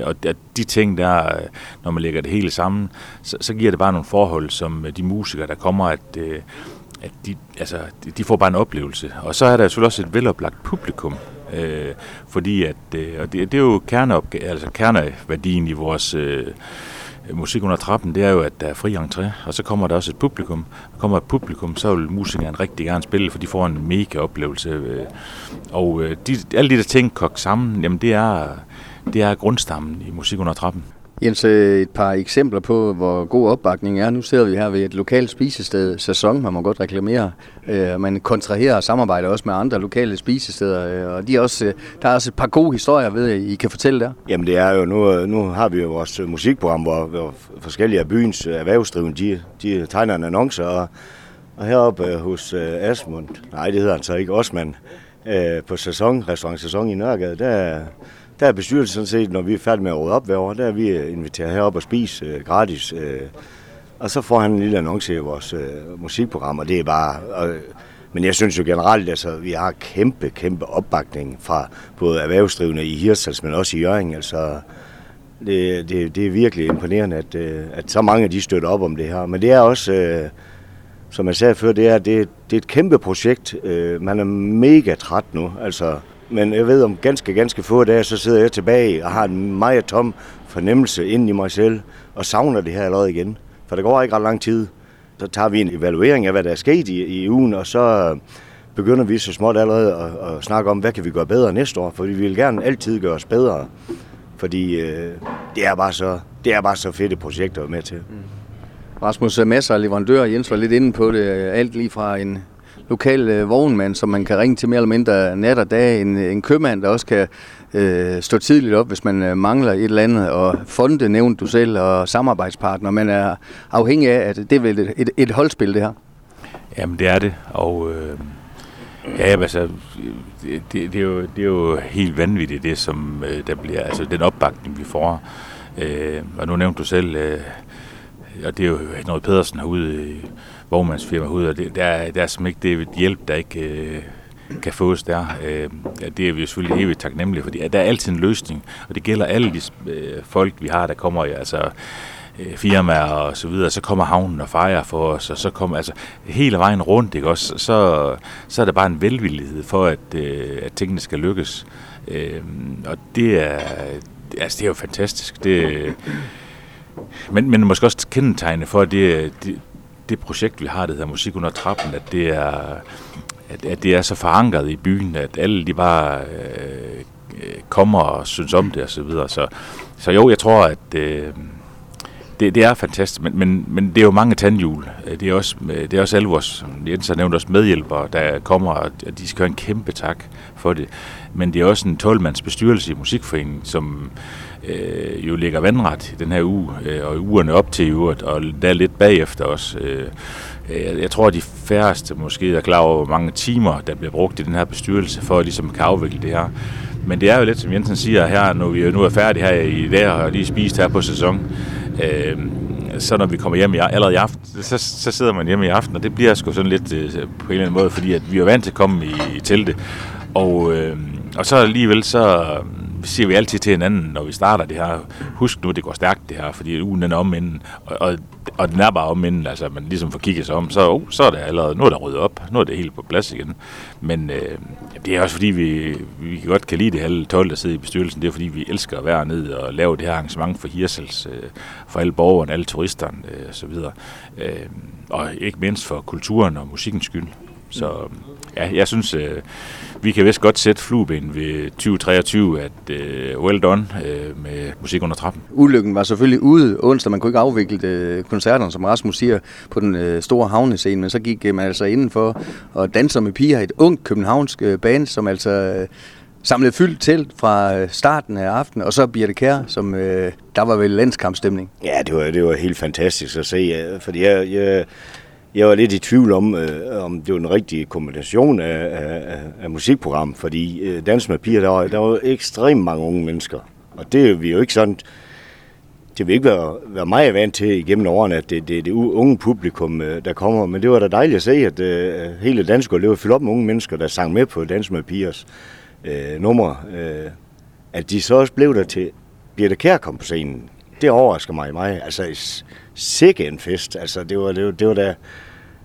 og 0.04 0.16
de 0.58 0.64
ting 0.64 0.98
der, 0.98 1.40
når 1.84 1.92
man 1.92 2.04
lægger 2.04 2.22
det 2.22 2.32
hele 2.32 2.52
sammen, 2.52 2.92
så, 3.22 3.38
så 3.42 3.54
giver 3.54 3.72
det 3.72 3.80
bare 3.80 3.92
nogle 3.92 4.06
forhold, 4.06 4.50
som 4.50 4.86
de 4.98 5.04
musikere, 5.04 5.48
der 5.48 5.56
kommer, 5.56 5.86
at 5.86 6.18
at 7.02 7.12
de, 7.26 7.36
altså, 7.60 7.80
de 8.18 8.24
får 8.24 8.36
bare 8.36 8.48
en 8.48 8.56
oplevelse. 8.56 9.14
Og 9.24 9.36
så 9.36 9.46
er 9.46 9.58
der 9.58 9.68
selvfølgelig 9.68 9.86
også 9.86 10.02
et 10.02 10.14
veloplagt 10.14 10.64
publikum, 10.64 11.16
øh, 11.54 11.94
fordi 12.28 12.64
at, 12.64 12.76
øh, 12.96 13.14
og 13.22 13.34
det, 13.34 13.52
det 13.52 13.58
er 13.58 13.62
jo 13.62 13.82
kerneopg- 13.92 14.46
altså 14.46 14.72
kerneværdien 14.74 15.68
i 15.68 15.72
vores 15.72 16.14
øh, 16.14 16.48
musik 17.34 17.64
under 17.64 17.76
trappen, 17.76 18.16
det 18.16 18.24
er 18.24 18.30
jo, 18.30 18.42
at 18.42 18.62
der 18.62 18.68
er 18.68 18.74
fri 18.74 18.96
entré, 18.96 19.24
og 19.46 19.54
så 19.54 19.64
kommer 19.64 19.88
der 19.88 19.96
også 19.96 20.12
et 20.12 20.18
publikum. 20.18 20.66
Og 20.94 21.00
kommer 21.00 21.18
et 21.18 21.24
publikum, 21.24 21.76
så 21.76 21.96
vil 21.96 22.12
musikeren 22.12 22.60
rigtig 22.60 22.86
gerne 22.86 23.04
spille, 23.04 23.32
for 23.32 23.40
de 23.40 23.48
får 23.48 23.66
en 23.66 23.88
mega 23.88 24.20
oplevelse. 24.20 24.70
Øh, 24.70 25.06
og 25.72 26.04
øh, 26.04 26.18
de, 26.28 26.38
alle 26.54 26.70
de 26.70 26.78
der 26.78 26.84
ting 26.84 27.14
kogt 27.14 27.40
sammen, 27.40 27.82
jamen 27.82 27.98
det 27.98 28.14
er, 28.14 28.48
det 29.14 29.22
er 29.22 29.36
grundstammen 29.36 30.04
i 30.08 30.12
musik 30.12 30.40
under 30.40 30.54
trappen. 30.54 30.84
Jens, 31.24 31.44
øh, 31.44 31.82
et 31.82 31.90
par 31.90 32.12
eksempler 32.12 32.60
på, 32.60 32.94
hvor 32.94 33.26
god 33.26 33.50
opbakning 33.50 34.00
er. 34.00 34.10
Nu 34.10 34.22
sidder 34.22 34.44
vi 34.44 34.56
her 34.56 34.70
ved 34.70 34.86
et 34.86 34.94
lokalt 34.94 35.30
spisested, 35.30 35.98
Sæson, 35.98 36.42
man 36.42 36.54
må 36.54 36.62
godt 36.62 36.80
reklamere. 36.80 37.32
Øh, 37.68 38.00
man 38.00 38.20
kontraherer 38.20 38.76
og 38.76 38.84
samarbejder 38.84 39.30
også 39.30 39.44
med 39.46 39.54
andre 39.54 39.80
lokale 39.80 40.18
spisesteder, 40.18 41.08
øh, 41.10 41.16
og 41.16 41.28
de 41.28 41.36
er 41.36 41.40
også, 41.40 41.74
der 42.02 42.10
er 42.10 42.14
også 42.14 42.30
et 42.30 42.34
par 42.34 42.48
gode 42.48 42.72
historier 42.72 43.10
ved, 43.10 43.30
I 43.30 43.56
kan 43.56 43.70
fortælle 43.70 44.00
der. 44.00 44.12
Jamen 44.30 44.48
det 44.48 44.58
er 44.58 44.70
jo, 44.70 44.86
nu, 44.86 45.26
nu 45.26 45.44
har 45.44 45.70
vi 45.70 45.82
jo 45.82 45.88
vores 45.88 46.22
musikprogram, 46.28 46.82
hvor, 46.82 47.06
hvor 47.06 47.34
forskellige 47.60 48.00
af 48.00 48.08
byens 48.08 48.46
erhvervsdrivende, 48.46 49.18
de, 49.18 49.42
de 49.62 49.86
tegner 49.86 50.16
en 50.16 50.24
annonce, 50.24 50.68
og, 50.68 50.88
og 51.58 51.66
heroppe 51.66 52.16
hos 52.16 52.54
Asmund, 52.54 53.28
nej 53.52 53.72
det 53.72 53.80
hedder 53.80 53.94
han 53.94 54.04
så 54.04 54.16
ikke, 54.16 54.34
Osman, 54.34 54.76
på 55.68 55.78
sæson, 55.78 56.24
restaurant 56.28 56.60
Sæson 56.60 56.90
i 56.90 56.94
Nørregade, 56.94 57.36
der 57.36 57.80
der 58.42 58.48
er 58.48 58.52
bestyrelsen 58.52 58.94
sådan 58.94 59.08
set, 59.08 59.32
når 59.32 59.42
vi 59.42 59.54
er 59.54 59.58
færdige 59.58 59.84
med 59.84 59.92
at 59.92 59.98
råde 59.98 60.14
op 60.14 60.26
hver 60.26 60.38
år, 60.38 60.54
der 60.54 60.66
er 60.66 60.72
vi 60.72 60.88
øh, 60.88 61.14
inviteret 61.14 61.52
herop 61.52 61.76
og 61.76 61.82
spise 61.82 62.26
øh, 62.26 62.42
gratis. 62.46 62.94
Øh, 62.94 63.22
og 64.00 64.12
så 64.12 64.22
får 64.22 64.40
han 64.40 64.52
en 64.52 64.60
lille 64.60 64.78
annonce 64.78 65.14
i 65.14 65.18
vores 65.18 65.54
øh, 65.54 66.02
musikprogram, 66.02 66.60
og 66.60 66.68
det 66.68 66.80
er 66.80 66.84
bare... 66.84 67.48
Øh, 67.48 67.60
men 68.14 68.24
jeg 68.24 68.36
synes 68.36 68.58
jo 68.58 68.64
generelt, 68.64 69.10
altså, 69.10 69.38
vi 69.38 69.52
har 69.52 69.72
kæmpe, 69.72 70.30
kæmpe 70.30 70.66
opbakning 70.66 71.38
fra 71.40 71.70
både 71.98 72.22
erhvervsdrivende 72.22 72.86
i 72.86 72.96
Hirtshals, 72.96 73.44
men 73.44 73.54
også 73.54 73.78
i 73.78 73.80
Jørgen. 73.80 74.16
Altså, 74.16 74.60
det, 75.46 75.90
det, 75.90 76.16
det 76.16 76.26
er 76.26 76.32
virkelig 76.32 76.66
imponerende, 76.66 77.16
at, 77.16 77.36
øh, 77.36 77.64
at 77.74 77.92
så 77.92 78.02
mange 78.02 78.24
af 78.24 78.30
de 78.30 78.42
støtter 78.42 78.70
op 78.70 78.82
om 78.82 78.96
det 78.96 79.08
her. 79.08 79.26
Men 79.26 79.42
det 79.42 79.52
er 79.52 79.60
også, 79.60 79.94
øh, 79.94 80.30
som 81.10 81.28
jeg 81.28 81.36
sagde 81.36 81.56
før, 81.56 81.72
det 81.72 81.88
er, 81.88 81.98
det, 81.98 82.30
det 82.50 82.56
er 82.56 82.58
et 82.58 82.68
kæmpe 82.68 83.00
projekt. 83.00 83.56
Øh, 83.64 84.02
man 84.02 84.20
er 84.20 84.24
mega 84.24 84.96
træt 84.96 85.26
nu. 85.34 85.54
Altså, 85.62 85.98
men 86.32 86.54
jeg 86.54 86.68
ved 86.68 86.84
om 86.84 86.98
ganske, 87.02 87.34
ganske 87.34 87.64
få 87.64 87.84
dage, 87.84 88.04
så 88.04 88.18
sidder 88.18 88.40
jeg 88.40 88.52
tilbage 88.52 89.06
og 89.06 89.12
har 89.12 89.24
en 89.24 89.60
meget 89.60 89.86
tom 89.86 90.14
fornemmelse 90.48 91.08
ind 91.08 91.30
i 91.30 91.32
mig 91.32 91.52
selv, 91.52 91.80
og 92.16 92.26
savner 92.26 92.62
det 92.62 92.74
her 92.74 92.82
allerede 92.84 93.10
igen. 93.10 93.38
For 93.68 93.76
der 93.76 93.84
går 93.84 94.02
ikke 94.02 94.16
ret 94.16 94.22
lang 94.22 94.42
tid. 94.42 94.68
Så 95.18 95.28
tager 95.28 95.50
vi 95.50 95.62
en 95.62 95.70
evaluering 95.76 96.26
af, 96.26 96.32
hvad 96.32 96.44
der 96.44 96.52
er 96.52 96.56
sket 96.56 96.88
i, 96.88 97.04
i 97.04 97.30
ugen, 97.30 97.54
og 97.54 97.68
så 97.68 98.18
begynder 98.76 99.04
vi 99.04 99.18
så 99.18 99.34
småt 99.34 99.58
allerede 99.58 99.94
at, 99.96 100.36
at 100.36 100.44
snakke 100.44 100.72
om, 100.72 100.80
hvad 100.80 100.92
kan 100.92 101.06
vi 101.06 101.10
gøre 101.10 101.26
bedre 101.26 101.54
næste 101.54 101.80
år, 101.80 101.92
fordi 101.96 102.12
vi 102.14 102.22
vil 102.22 102.36
gerne 102.36 102.64
altid 102.64 103.00
gøre 103.00 103.14
os 103.14 103.26
bedre. 103.26 103.68
Fordi 104.38 104.80
øh, 104.80 105.12
det, 105.56 105.66
er 105.66 105.76
bare 105.76 105.94
så, 105.94 106.20
det 106.46 106.54
er 106.54 106.62
bare 106.62 106.76
så 106.76 106.92
fedt 106.92 107.14
et 107.14 107.20
projekt 107.20 107.58
at 107.58 107.62
være 107.62 107.72
med 107.72 107.82
til. 107.82 107.98
Mm. 107.98 108.16
Rasmus 109.04 109.40
Masser, 109.46 109.78
leverandør, 109.78 110.24
Jens 110.24 110.52
var 110.52 110.58
lidt 110.58 110.72
inde 110.72 110.92
på 110.92 111.12
det, 111.12 111.30
alt 111.30 111.76
lige 111.76 111.90
fra 111.90 112.18
en 112.18 112.44
lokal 112.92 113.30
øh, 113.30 113.50
vognmand, 113.50 113.96
som 113.96 114.10
man 114.10 114.26
kan 114.26 114.38
ringe 114.38 114.56
til 114.56 114.70
mere 114.70 114.78
eller 114.78 114.88
mindre 114.88 115.36
nat 115.36 115.60
og 115.60 115.72
dag. 115.72 116.02
En, 116.02 116.18
en 116.18 116.42
købmand, 116.42 116.82
der 116.82 116.90
også 116.90 117.06
kan 117.06 117.28
øh, 117.74 118.22
stå 118.22 118.38
tidligt 118.38 118.74
op, 118.76 118.88
hvis 118.88 119.04
man 119.04 119.24
øh, 119.24 119.38
mangler 119.38 119.72
et 119.72 119.84
eller 119.84 120.04
andet. 120.04 120.30
Og 120.30 120.60
fonde 120.66 121.10
nævnte 121.10 121.40
du 121.40 121.48
selv, 121.48 121.80
og 121.80 122.10
samarbejdspartner. 122.10 122.92
Man 122.92 123.10
er 123.10 123.36
afhængig 123.72 124.10
af, 124.10 124.30
at 124.30 124.36
det 124.36 124.54
er 124.54 124.60
vel 124.60 124.80
et, 124.80 124.94
et, 124.98 125.10
et 125.18 125.32
holdspil, 125.32 125.74
det 125.74 125.82
her. 125.82 125.92
Jamen, 126.78 127.00
det 127.00 127.08
er 127.08 127.20
det. 127.20 127.34
Og... 127.54 127.92
Øh 127.92 128.20
Ja, 129.18 129.24
altså, 129.42 129.70
det, 130.44 130.62
det, 130.72 130.96
er 130.96 131.00
jo, 131.00 131.22
det 131.22 131.40
er 131.40 131.44
jo 131.44 131.80
helt 131.80 132.18
vanvittigt, 132.18 132.64
det 132.64 132.78
som 132.78 133.24
øh, 133.28 133.48
der 133.48 133.56
bliver, 133.56 133.84
altså 133.84 134.06
den 134.06 134.22
opbakning, 134.22 134.78
vi 134.78 134.84
får. 134.84 135.24
Øh, 135.78 136.22
og 136.38 136.48
nu 136.48 136.56
nævnte 136.56 136.78
du 136.78 136.84
selv, 136.84 137.16
øh, 137.16 137.40
og 138.46 138.58
det 138.58 138.66
er 138.66 138.70
jo 138.70 138.80
noget 139.08 139.24
Pedersen 139.24 139.60
herude 139.60 140.10
i 140.10 140.16
vognmandsfirma 140.70 141.26
herude, 141.26 141.50
og 141.50 141.58
det, 141.58 141.76
der, 141.76 142.12
der 142.12 142.24
er 142.24 142.28
som 142.28 142.48
ikke 142.48 142.60
det 142.62 142.88
hjælp, 142.96 143.28
der 143.28 143.36
ikke 143.36 143.60
øh, 143.60 144.02
kan 144.62 144.74
fås 144.74 145.04
der. 145.04 145.26
Øh, 145.44 145.70
det 146.18 146.30
er 146.30 146.34
vi 146.34 146.42
jo 146.42 146.48
selvfølgelig 146.48 146.84
evigt 146.84 147.00
taknemmelige 147.00 147.44
for. 147.44 147.50
Der 147.50 147.80
er 147.80 147.84
altid 147.84 148.12
en 148.12 148.20
løsning, 148.20 148.64
og 148.90 148.96
det 148.96 149.04
gælder 149.04 149.26
alle 149.26 149.54
de 149.54 149.92
øh, 149.92 150.24
folk, 150.24 150.54
vi 150.60 150.68
har, 150.68 150.88
der 150.88 150.94
kommer 150.94 151.26
i, 151.26 151.32
altså 151.32 151.70
øh, 152.40 152.58
firmaer 152.58 153.04
og 153.04 153.38
så 153.38 153.48
videre, 153.48 153.70
så 153.70 153.82
kommer 153.82 154.04
havnen 154.04 154.42
og 154.42 154.50
fejrer 154.50 154.84
for 154.84 155.12
os, 155.12 155.30
og 155.30 155.38
så 155.38 155.50
kommer 155.50 155.78
altså 155.78 155.92
hele 156.26 156.58
vejen 156.58 156.82
rundt, 156.82 157.16
ikke 157.16 157.30
også, 157.30 157.58
så, 157.58 158.16
så 158.48 158.62
er 158.62 158.66
der 158.66 158.72
bare 158.72 158.88
en 158.88 159.02
velvillighed 159.02 159.64
for, 159.64 159.86
at, 159.86 160.16
øh, 160.16 160.60
at 160.62 160.74
tingene 160.74 161.00
skal 161.00 161.20
lykkes. 161.20 161.66
Øh, 162.08 162.42
og 162.86 162.98
det 163.16 163.40
er, 163.40 163.60
altså, 164.38 164.58
det 164.58 164.62
er 164.62 164.68
jo 164.68 164.74
fantastisk. 164.74 165.44
Det, 165.44 165.94
men, 167.32 167.50
men 167.50 167.68
måske 167.68 167.86
også 167.86 168.08
kendetegne 168.12 168.66
for, 168.66 168.82
at 168.82 168.92
det, 168.92 169.34
det, 169.44 169.60
det 170.10 170.20
projekt, 170.20 170.62
vi 170.62 170.66
har, 170.66 170.86
det 170.86 170.96
hedder 170.96 171.08
Musik 171.08 171.36
under 171.36 171.50
trappen, 171.50 171.94
at 171.94 172.12
det 172.12 172.28
er, 172.28 172.76
at, 173.50 173.66
at 173.66 173.84
det 173.84 173.96
er 173.96 174.02
så 174.02 174.16
forankret 174.16 174.70
i 174.70 174.76
byen, 174.76 175.16
at 175.16 175.38
alle 175.38 175.66
de 175.66 175.74
bare 175.74 176.22
øh, 176.22 177.00
øh 177.34 177.54
kommer 177.70 178.00
og 178.00 178.28
synes 178.28 178.54
om 178.54 178.72
det 178.72 178.84
og 178.84 178.90
så 178.90 179.04
videre. 179.04 179.30
Så, 179.30 179.48
så 179.98 180.12
jo, 180.12 180.30
jeg 180.30 180.40
tror, 180.40 180.66
at 180.66 180.96
øh, 180.96 181.28
det, 182.42 182.56
det 182.56 182.64
er 182.64 182.74
fantastisk, 182.74 183.22
men, 183.22 183.40
men, 183.40 183.66
men 183.68 183.90
det 183.90 183.98
er 183.98 184.06
jo 184.06 184.12
mange 184.12 184.36
tandhjul. 184.36 184.86
Øh, 185.08 185.20
det 185.20 185.30
er 185.30 185.34
også, 185.34 185.56
øh, 185.70 185.82
det 185.82 185.94
er 185.94 186.02
også 186.02 186.16
alle 186.16 186.28
vores, 186.28 186.66
Jens 186.88 187.08
har 187.08 187.16
nævnt 187.16 187.36
også 187.36 187.48
medhjælpere, 187.50 188.08
der 188.14 188.40
kommer, 188.40 188.72
og 188.72 188.92
de 189.18 189.28
skal 189.28 189.44
have 189.44 189.50
en 189.50 189.56
kæmpe 189.56 189.92
tak 189.92 190.26
for 190.56 190.74
det. 190.74 190.90
Men 191.34 191.54
det 191.54 191.62
er 191.62 191.66
også 191.66 191.88
en 191.88 192.00
12-mands 192.04 192.42
bestyrelse 192.42 192.92
i 192.92 192.96
Musikforeningen, 192.96 193.62
som 193.64 194.12
øh, 194.68 195.28
jo 195.28 195.36
ligger 195.36 195.60
vandret 195.60 196.12
i 196.12 196.16
den 196.16 196.32
her 196.32 196.44
uge, 196.44 196.70
øh, 196.86 197.08
og 197.08 197.20
ugerne 197.20 197.54
op 197.54 197.72
til 197.72 197.86
uret, 197.86 198.02
øvrigt, 198.02 198.22
og 198.22 198.42
der 198.62 198.70
er 198.70 198.74
lidt 198.74 198.98
bagefter 198.98 199.46
også. 199.46 199.80
Øh, 199.80 200.08
jeg, 200.70 200.98
jeg 201.02 201.12
tror, 201.12 201.28
at 201.28 201.34
de 201.34 201.42
færreste 201.42 202.16
måske 202.16 202.56
er 202.56 202.62
klar 202.62 202.80
over, 202.80 203.06
hvor 203.06 203.18
mange 203.18 203.32
timer, 203.32 203.80
der 203.80 203.96
bliver 203.96 204.12
brugt 204.12 204.40
i 204.40 204.44
den 204.44 204.54
her 204.54 204.66
bestyrelse, 204.66 205.22
for 205.22 205.40
at 205.40 205.46
ligesom 205.46 205.70
kan 205.70 205.84
afvikle 205.84 206.20
det 206.22 206.30
her. 206.30 206.50
Men 207.08 207.22
det 207.22 207.30
er 207.30 207.38
jo 207.38 207.46
lidt, 207.46 207.60
som 207.60 207.74
Jensen 207.74 207.96
siger 207.96 208.28
her, 208.28 208.54
når 208.54 208.70
vi 208.70 208.92
nu 208.92 209.02
er 209.02 209.10
færdige 209.10 209.46
her 209.46 209.54
i 209.54 209.88
dag 209.88 210.08
og 210.08 210.32
lige 210.32 210.46
spist 210.46 210.78
her 210.78 210.88
på 210.88 211.02
sæson. 211.02 211.40
Øh, 212.04 212.38
så 213.00 213.18
når 213.18 213.26
vi 213.26 213.38
kommer 213.38 213.58
hjem 213.58 213.74
i, 213.74 213.78
allerede 213.78 214.14
i 214.14 214.18
aften, 214.18 214.64
så, 214.64 214.78
så 214.78 215.12
sidder 215.12 215.34
man 215.34 215.48
hjemme 215.48 215.66
i 215.66 215.70
aften, 215.70 215.96
og 215.96 216.04
det 216.04 216.16
bliver 216.16 216.34
sgu 216.34 216.52
sådan 216.52 216.70
lidt 216.70 216.94
øh, 216.94 217.12
på 217.12 217.18
en 217.18 217.52
eller 217.52 217.62
anden 217.62 217.74
måde, 217.74 217.90
fordi 217.90 218.14
at 218.14 218.32
vi 218.32 218.38
er 218.38 218.44
vant 218.44 218.64
til 218.64 218.72
at 218.72 218.76
komme 218.76 219.06
i, 219.06 219.16
i 219.36 219.40
teltet. 219.40 219.76
Og, 220.34 220.74
øh, 220.74 220.98
og 221.38 221.46
så 221.46 221.56
alligevel 221.56 222.04
så 222.04 222.46
siger 223.04 223.28
vi 223.28 223.34
altid 223.34 223.60
til 223.60 223.72
hinanden, 223.72 224.02
når 224.14 224.24
vi 224.24 224.32
starter 224.32 224.66
det 224.66 224.78
her, 224.78 225.00
husk 225.36 225.64
nu, 225.64 225.72
det 225.72 225.84
går 225.84 225.94
stærkt 225.94 226.30
det 226.30 226.38
her, 226.38 226.52
fordi 226.52 226.82
ugen 226.82 227.02
den 227.02 227.12
er 227.12 227.16
om 227.16 227.34
inden, 227.34 227.62
og, 227.86 227.98
og, 228.02 228.18
og 228.58 228.72
den 228.72 228.80
er 228.80 228.92
bare 228.92 229.08
om 229.08 229.26
inden, 229.26 229.48
altså 229.48 229.70
man 229.70 229.84
ligesom 229.84 230.12
får 230.12 230.20
kigget 230.20 230.46
sig 230.46 230.56
om, 230.56 230.70
så, 230.70 230.90
oh, 230.90 231.02
så 231.10 231.24
er 231.24 231.30
det 231.30 231.38
allerede, 231.38 231.76
nu 231.76 231.84
er 231.84 231.90
der 231.90 231.98
ryddet 231.98 232.20
op, 232.20 232.42
nu 232.52 232.60
er 232.60 232.64
det 232.64 232.78
helt 232.78 232.96
på 232.96 233.02
plads 233.10 233.32
igen. 233.32 233.54
Men 234.02 234.30
øh, 234.30 234.58
det 235.06 235.16
er 235.16 235.22
også 235.22 235.36
fordi, 235.36 235.48
vi, 235.48 235.98
vi 236.20 236.44
godt 236.46 236.68
kan 236.68 236.78
lide 236.78 236.92
det 236.92 237.02
halve 237.02 237.26
12, 237.26 237.50
der 237.50 237.56
sidder 237.56 237.76
i 237.76 237.80
bestyrelsen, 237.80 238.22
det 238.22 238.28
er 238.28 238.32
fordi, 238.32 238.48
vi 238.48 238.66
elsker 238.68 238.98
at 238.98 239.06
være 239.06 239.26
ned 239.26 239.50
og 239.50 239.74
lave 239.74 239.98
det 239.98 240.06
her 240.06 240.14
arrangement 240.14 240.60
for 240.60 240.68
Hirsels, 240.68 241.26
øh, 241.26 241.50
for 241.88 242.00
alle 242.00 242.12
borgerne, 242.12 242.54
alle 242.54 242.66
turisterne 242.66 243.18
øh, 243.32 243.46
og 243.50 243.56
så 243.56 243.68
videre. 243.68 243.92
Øh, 244.38 244.66
og 245.10 245.36
ikke 245.36 245.60
mindst 245.60 245.86
for 245.86 246.02
kulturen 246.02 246.58
og 246.58 246.68
musikkens 246.68 247.06
skyld. 247.06 247.28
Så 247.72 248.10
ja, 248.58 248.70
jeg 248.74 248.88
synes, 248.88 249.14
øh, 249.14 249.38
vi 250.02 250.12
kan 250.12 250.26
vist 250.26 250.42
godt 250.42 250.60
sætte 250.60 250.82
flueben 250.82 251.36
ved 251.36 251.70
2023, 251.70 252.62
at 252.62 252.72
øh, 252.90 253.40
well 253.40 253.60
done 253.60 253.88
øh, 254.06 254.44
med 254.44 254.72
musik 254.82 255.04
under 255.04 255.16
trappen. 255.16 255.42
Ulykken 255.52 255.96
var 255.96 256.04
selvfølgelig 256.04 256.42
ude 256.42 256.78
onsdag. 256.80 257.12
Man 257.12 257.20
kunne 257.20 257.30
ikke 257.30 257.40
afvikle 257.40 257.88
øh, 257.88 258.24
koncerterne, 258.24 258.72
som 258.72 258.84
Rasmus 258.84 259.18
siger, 259.18 259.40
på 259.70 259.80
den 259.80 259.96
øh, 259.96 260.22
store 260.22 260.48
havnescene, 260.48 261.02
men 261.02 261.10
så 261.10 261.20
gik 261.20 261.46
øh, 261.46 261.56
man 261.56 261.66
altså 261.66 261.86
indenfor 261.86 262.42
og 262.74 262.94
danser 262.94 263.20
med 263.20 263.32
piger. 263.32 263.60
Et 263.60 263.72
ungt 263.78 264.04
københavnsk 264.04 264.62
øh, 264.62 264.80
band, 264.80 265.08
som 265.08 265.28
altså... 265.28 265.50
Øh, 265.50 265.88
samlede 266.44 266.72
fyldt 266.72 267.02
til 267.02 267.32
fra 267.38 267.78
øh, 267.78 267.90
starten 267.92 268.38
af 268.38 268.50
aftenen, 268.50 268.88
og 268.88 268.94
så 268.94 269.08
Birte 269.08 269.34
Kær, 269.34 269.60
som 269.68 269.96
øh, 269.96 270.32
der 270.56 270.62
var 270.62 270.76
vel 270.76 270.92
landskampstemning. 270.92 271.72
Ja, 271.84 272.02
det 272.06 272.16
var, 272.16 272.24
det 272.24 272.44
var 272.44 272.54
helt 272.54 272.78
fantastisk 272.78 273.38
at 273.38 273.46
se, 273.46 274.00
fordi 274.02 274.24
jeg, 274.24 274.52
jeg, 274.52 274.86
jeg 275.56 275.68
var 275.68 275.76
lidt 275.76 275.94
i 275.94 276.00
tvivl 276.00 276.32
om, 276.32 276.56
øh, 276.56 277.04
om 277.04 277.22
det 277.22 277.34
var 277.34 277.40
den 277.40 277.50
rigtige 277.50 277.86
kombination 277.86 278.60
af, 278.60 278.86
af, 278.92 279.40
af 279.62 279.70
musikprogram, 279.70 280.34
fordi 280.34 280.80
øh, 280.80 281.06
Dans 281.06 281.30
med 281.30 281.38
Piger, 281.38 281.62
der 281.62 281.70
var, 281.70 281.88
der 281.88 281.98
var 281.98 282.20
ekstremt 282.24 282.84
mange 282.84 283.06
unge 283.06 283.26
mennesker. 283.26 283.60
Og 283.92 284.12
det 284.12 284.30
er 284.30 284.36
vi 284.36 284.52
jo 284.52 284.62
ikke 284.62 284.74
sådan, 284.74 284.98
det 286.18 286.28
vil 286.28 286.34
ikke 286.34 286.46
være, 286.46 286.76
være 286.88 287.06
meget 287.06 287.34
vant 287.34 287.54
til 287.54 287.68
igennem 287.68 288.08
årene, 288.08 288.36
at 288.36 288.50
det, 288.50 288.68
det 288.68 288.78
er 288.78 288.82
det 288.82 288.92
unge 288.92 289.38
publikum, 289.38 290.02
øh, 290.02 290.26
der 290.26 290.34
kommer. 290.34 290.66
Men 290.66 290.82
det 290.82 290.92
var 290.92 291.00
da 291.00 291.08
dejligt 291.08 291.36
at 291.36 291.42
se, 291.42 291.52
at 291.52 291.80
øh, 291.80 292.32
hele 292.42 292.64
dansk 292.64 292.92
var 292.92 293.16
fyldt 293.16 293.34
op 293.34 293.42
med 293.42 293.52
unge 293.52 293.66
mennesker, 293.66 293.98
der 293.98 294.08
sang 294.08 294.34
med 294.34 294.46
på 294.46 294.66
Dans 294.66 294.92
med 294.92 295.04
Pigers 295.04 295.48
øh, 296.04 296.42
numre. 296.42 296.78
Øh, 296.98 297.32
at 297.94 298.10
de 298.10 298.22
så 298.22 298.36
også 298.36 298.54
blev 298.54 298.76
der 298.76 298.84
til 298.84 299.12
Birte 299.56 299.76
Kær 299.76 299.98
kom 299.98 300.18
på 300.18 300.24
scenen. 300.24 300.70
Det 301.02 301.10
overrasker 301.10 301.54
mig 301.54 301.74
meget. 301.74 302.02
Altså, 302.04 302.24
sikke 303.02 303.48
en 303.48 303.60
fest. 303.60 303.98
Altså, 304.00 304.24
det 304.24 304.40
var, 304.40 304.52
det 304.52 304.66
var, 304.66 304.72
det 304.72 304.88
var 304.88 304.94
da... 304.94 305.14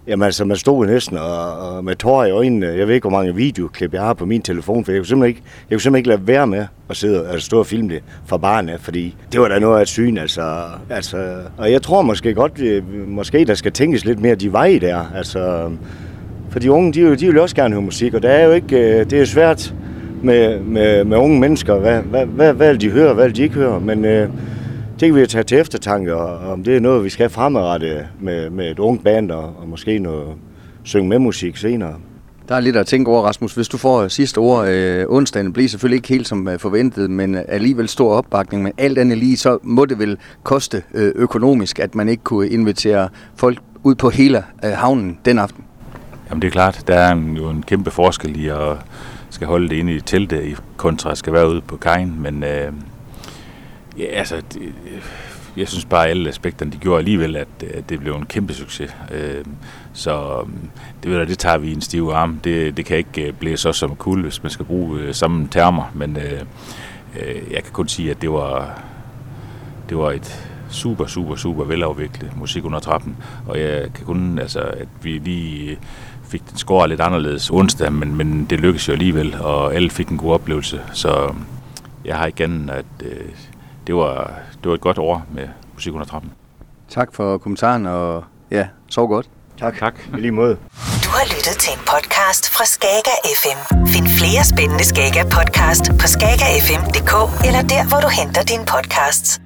Jamen 0.09 0.25
altså, 0.25 0.45
man 0.45 0.57
stod 0.57 0.87
næsten 0.87 1.19
og, 1.19 1.59
og 1.59 1.85
med 1.85 1.97
tårer 1.97 2.27
i 2.27 2.31
øjnene. 2.31 2.67
Jeg 2.67 2.89
ved 2.89 2.95
ikke, 2.95 3.09
hvor 3.09 3.19
mange 3.19 3.35
videoklip 3.35 3.95
jeg 3.95 4.03
har 4.03 4.15
på 4.15 4.27
min 4.27 4.43
telefon, 4.43 4.85
for 4.85 4.93
jeg 4.93 4.99
kunne 5.01 5.07
simpelthen 5.07 5.29
ikke, 5.37 5.43
jeg 5.71 5.77
kunne 5.77 5.83
simpelthen 5.83 5.99
ikke 5.99 6.09
lade 6.09 6.27
være 6.27 6.47
med 6.47 6.67
at 6.91 6.97
sidde 6.97 7.25
og 7.25 7.33
altså, 7.33 7.47
stå 7.47 7.59
og 7.59 7.67
filme 7.67 7.95
det 7.95 8.03
fra 8.27 8.37
barnet, 8.37 8.81
fordi 8.81 9.17
det 9.33 9.41
var 9.41 9.49
da 9.49 9.59
noget 9.59 9.79
af 9.79 9.83
et 9.83 9.89
syn, 9.89 10.17
altså, 10.19 10.65
altså. 10.91 11.37
Og 11.57 11.73
jeg 11.73 11.83
tror 11.83 12.03
måske 12.03 12.35
godt, 12.35 12.61
måske 13.09 13.45
der 13.45 13.55
skal 13.55 13.73
tænkes 13.73 14.05
lidt 14.05 14.21
mere 14.21 14.35
de 14.35 14.53
veje 14.53 14.79
der, 14.79 15.13
altså. 15.15 15.71
For 16.51 16.59
de 16.59 16.73
unge, 16.73 16.93
de, 16.93 17.17
de 17.17 17.27
vil 17.27 17.39
også 17.39 17.57
gerne 17.57 17.75
høre 17.75 17.83
musik, 17.83 18.15
og 18.15 18.23
det 18.23 18.31
er 18.31 18.45
jo 18.45 18.53
ikke, 18.53 18.77
øh, 18.77 19.11
det 19.11 19.21
er 19.21 19.25
svært 19.25 19.75
med, 20.23 20.61
med, 20.61 21.05
med 21.05 21.17
unge 21.17 21.41
mennesker, 21.41 21.75
hvad, 21.75 22.03
hvad, 22.03 22.27
hvad, 22.27 22.53
hvad 22.53 22.73
vil 22.73 22.81
de 22.81 22.91
høre, 22.91 23.15
hvad 23.15 23.25
vil 23.25 23.37
de 23.37 23.43
ikke 23.43 23.55
høre, 23.55 23.81
men 23.81 24.05
øh, 24.05 24.29
det 25.01 25.09
kan 25.09 25.15
vi 25.15 25.27
tage 25.27 25.45
til 25.45 25.59
eftertanke, 25.59 26.15
og 26.15 26.53
om 26.53 26.65
det 26.65 26.77
er 26.77 26.81
noget, 26.81 27.05
vi 27.05 27.09
skal 27.09 27.31
fremadrette 27.31 28.07
med, 28.21 28.51
med 28.51 28.71
et 28.71 28.79
ungt 28.79 29.05
band, 29.05 29.31
og, 29.31 29.55
og 29.59 29.69
måske 29.69 29.99
noget 29.99 30.35
synge 30.83 31.09
med 31.09 31.19
musik 31.19 31.57
senere. 31.57 31.95
Der 32.49 32.55
er 32.55 32.61
lidt 32.61 32.77
at 32.77 32.87
tænke 32.87 33.11
over, 33.11 33.23
Rasmus. 33.23 33.55
Hvis 33.55 33.69
du 33.69 33.77
får 33.77 34.09
sidste 34.09 34.39
ord, 34.39 34.69
øh, 34.69 35.05
onsdagen 35.09 35.53
bliver 35.53 35.69
selvfølgelig 35.69 35.97
ikke 35.97 36.09
helt 36.09 36.29
som 36.29 36.49
øh, 36.49 36.59
forventet, 36.59 37.11
men 37.11 37.39
alligevel 37.49 37.89
stor 37.89 38.15
opbakning. 38.15 38.63
Men 38.63 38.73
alt 38.79 38.99
andet 38.99 39.19
lige, 39.19 39.37
så 39.37 39.59
må 39.63 39.85
det 39.85 39.99
vel 39.99 40.19
koste 40.43 40.83
øh, 40.95 41.13
økonomisk, 41.15 41.79
at 41.79 41.95
man 41.95 42.09
ikke 42.09 42.23
kunne 42.23 42.49
invitere 42.49 43.09
folk 43.37 43.59
ud 43.83 43.95
på 43.95 44.11
hele 44.11 44.45
øh, 44.65 44.71
havnen 44.71 45.19
den 45.25 45.39
aften. 45.39 45.65
Jamen 46.31 46.43
det 46.43 46.49
er 46.49 46.53
klart, 46.53 46.85
der 46.87 46.95
er 46.95 47.13
en, 47.13 47.37
jo 47.37 47.51
en 47.51 47.63
kæmpe 47.63 47.91
forskel 47.91 48.41
i 48.41 48.49
at 48.49 48.77
skal 49.31 49.47
holde 49.47 49.69
det 49.69 49.77
inde 49.77 49.93
i 49.93 50.01
teltet, 50.01 50.45
i 50.45 50.57
kontra 50.77 51.15
skal 51.15 51.33
være 51.33 51.51
ude 51.51 51.61
på 51.61 51.77
kajen, 51.77 52.17
men 52.23 52.45
øh, 52.45 52.73
Ja, 53.99 54.05
altså, 54.05 54.43
det, 54.53 54.63
øh, 54.63 55.03
jeg 55.57 55.69
synes 55.69 55.85
bare, 55.85 56.05
at 56.05 56.11
alle 56.11 56.29
aspekterne, 56.29 56.73
de 56.73 56.77
gjorde 56.77 56.99
alligevel, 56.99 57.37
at, 57.37 57.49
at 57.75 57.89
det 57.89 58.01
blev 58.01 58.15
en 58.15 58.27
kæmpe 58.27 58.55
succes. 58.55 58.97
Øh, 59.13 59.45
så 59.93 60.41
øhm, 60.41 60.71
det, 61.03 61.11
ved 61.11 61.19
jeg, 61.19 61.29
det 61.29 61.39
tager 61.39 61.59
vi 61.59 61.69
i 61.69 61.73
en 61.73 61.81
stiv 61.81 62.11
arm. 62.15 62.41
Det, 62.45 62.77
det 62.77 62.85
kan 62.85 62.97
ikke 62.97 63.11
blive 63.13 63.33
blæse 63.33 63.69
os 63.69 63.77
som 63.77 63.97
kul, 63.97 64.23
hvis 64.23 64.43
man 64.43 64.51
skal 64.51 64.65
bruge 64.65 65.01
øh, 65.01 65.15
samme 65.15 65.49
termer, 65.51 65.93
men 65.95 66.17
øh, 66.17 66.41
øh, 67.21 67.53
jeg 67.53 67.63
kan 67.63 67.73
kun 67.73 67.89
sige, 67.89 68.11
at 68.11 68.23
det 68.23 68.31
var, 68.31 68.83
det 69.89 69.99
var 69.99 70.11
et 70.11 70.51
super, 70.69 71.07
super, 71.07 71.37
super 71.37 71.65
velafviklet 71.65 72.37
musik 72.37 72.65
under 72.65 72.79
trappen, 72.79 73.17
og 73.47 73.61
jeg 73.61 73.93
kan 73.95 74.05
kun, 74.05 74.39
altså, 74.39 74.61
at 74.61 74.89
vi 75.03 75.11
lige 75.11 75.79
fik 76.29 76.51
den 76.51 76.57
score 76.57 76.89
lidt 76.89 77.01
anderledes 77.01 77.51
onsdag, 77.51 77.93
men, 77.93 78.17
men 78.17 78.47
det 78.51 78.61
lykkedes 78.61 78.89
jo 78.89 78.93
alligevel, 78.93 79.37
og 79.41 79.75
alle 79.75 79.91
fik 79.91 80.09
en 80.09 80.17
god 80.19 80.33
oplevelse, 80.33 80.81
så 80.93 81.25
øhm, 81.25 81.45
jeg 82.05 82.17
har 82.17 82.27
igen, 82.27 82.71
at 82.71 82.85
øh, 83.03 83.29
det 83.87 83.95
var, 83.95 84.35
det 84.63 84.69
var 84.69 84.75
et 84.75 84.81
godt 84.81 84.99
år 84.99 85.23
med 85.35 85.49
musik 85.75 85.93
under 85.93 86.07
trappen. 86.07 86.33
Tak 86.89 87.15
for 87.15 87.39
kommentaren, 87.39 87.87
og 87.87 88.25
ja, 88.51 88.69
sov 88.91 89.09
godt. 89.09 89.27
Tak. 89.59 89.79
Tak. 89.79 89.95
I 90.17 90.21
lige 90.21 90.33
måde. 90.33 90.55
Du 91.05 91.11
har 91.11 91.25
lyttet 91.25 91.57
til 91.61 91.73
en 91.73 91.79
podcast 91.93 92.51
fra 92.57 92.65
Skager 92.65 93.19
FM. 93.43 93.87
Find 93.87 94.07
flere 94.09 94.45
spændende 94.45 94.85
Skager 94.85 95.25
podcast 95.25 95.85
på 96.01 96.07
skagerfm.dk 96.07 97.15
eller 97.47 97.63
der, 97.63 97.89
hvor 97.89 98.01
du 98.01 98.09
henter 98.09 98.43
dine 98.43 98.65
podcasts. 98.75 99.46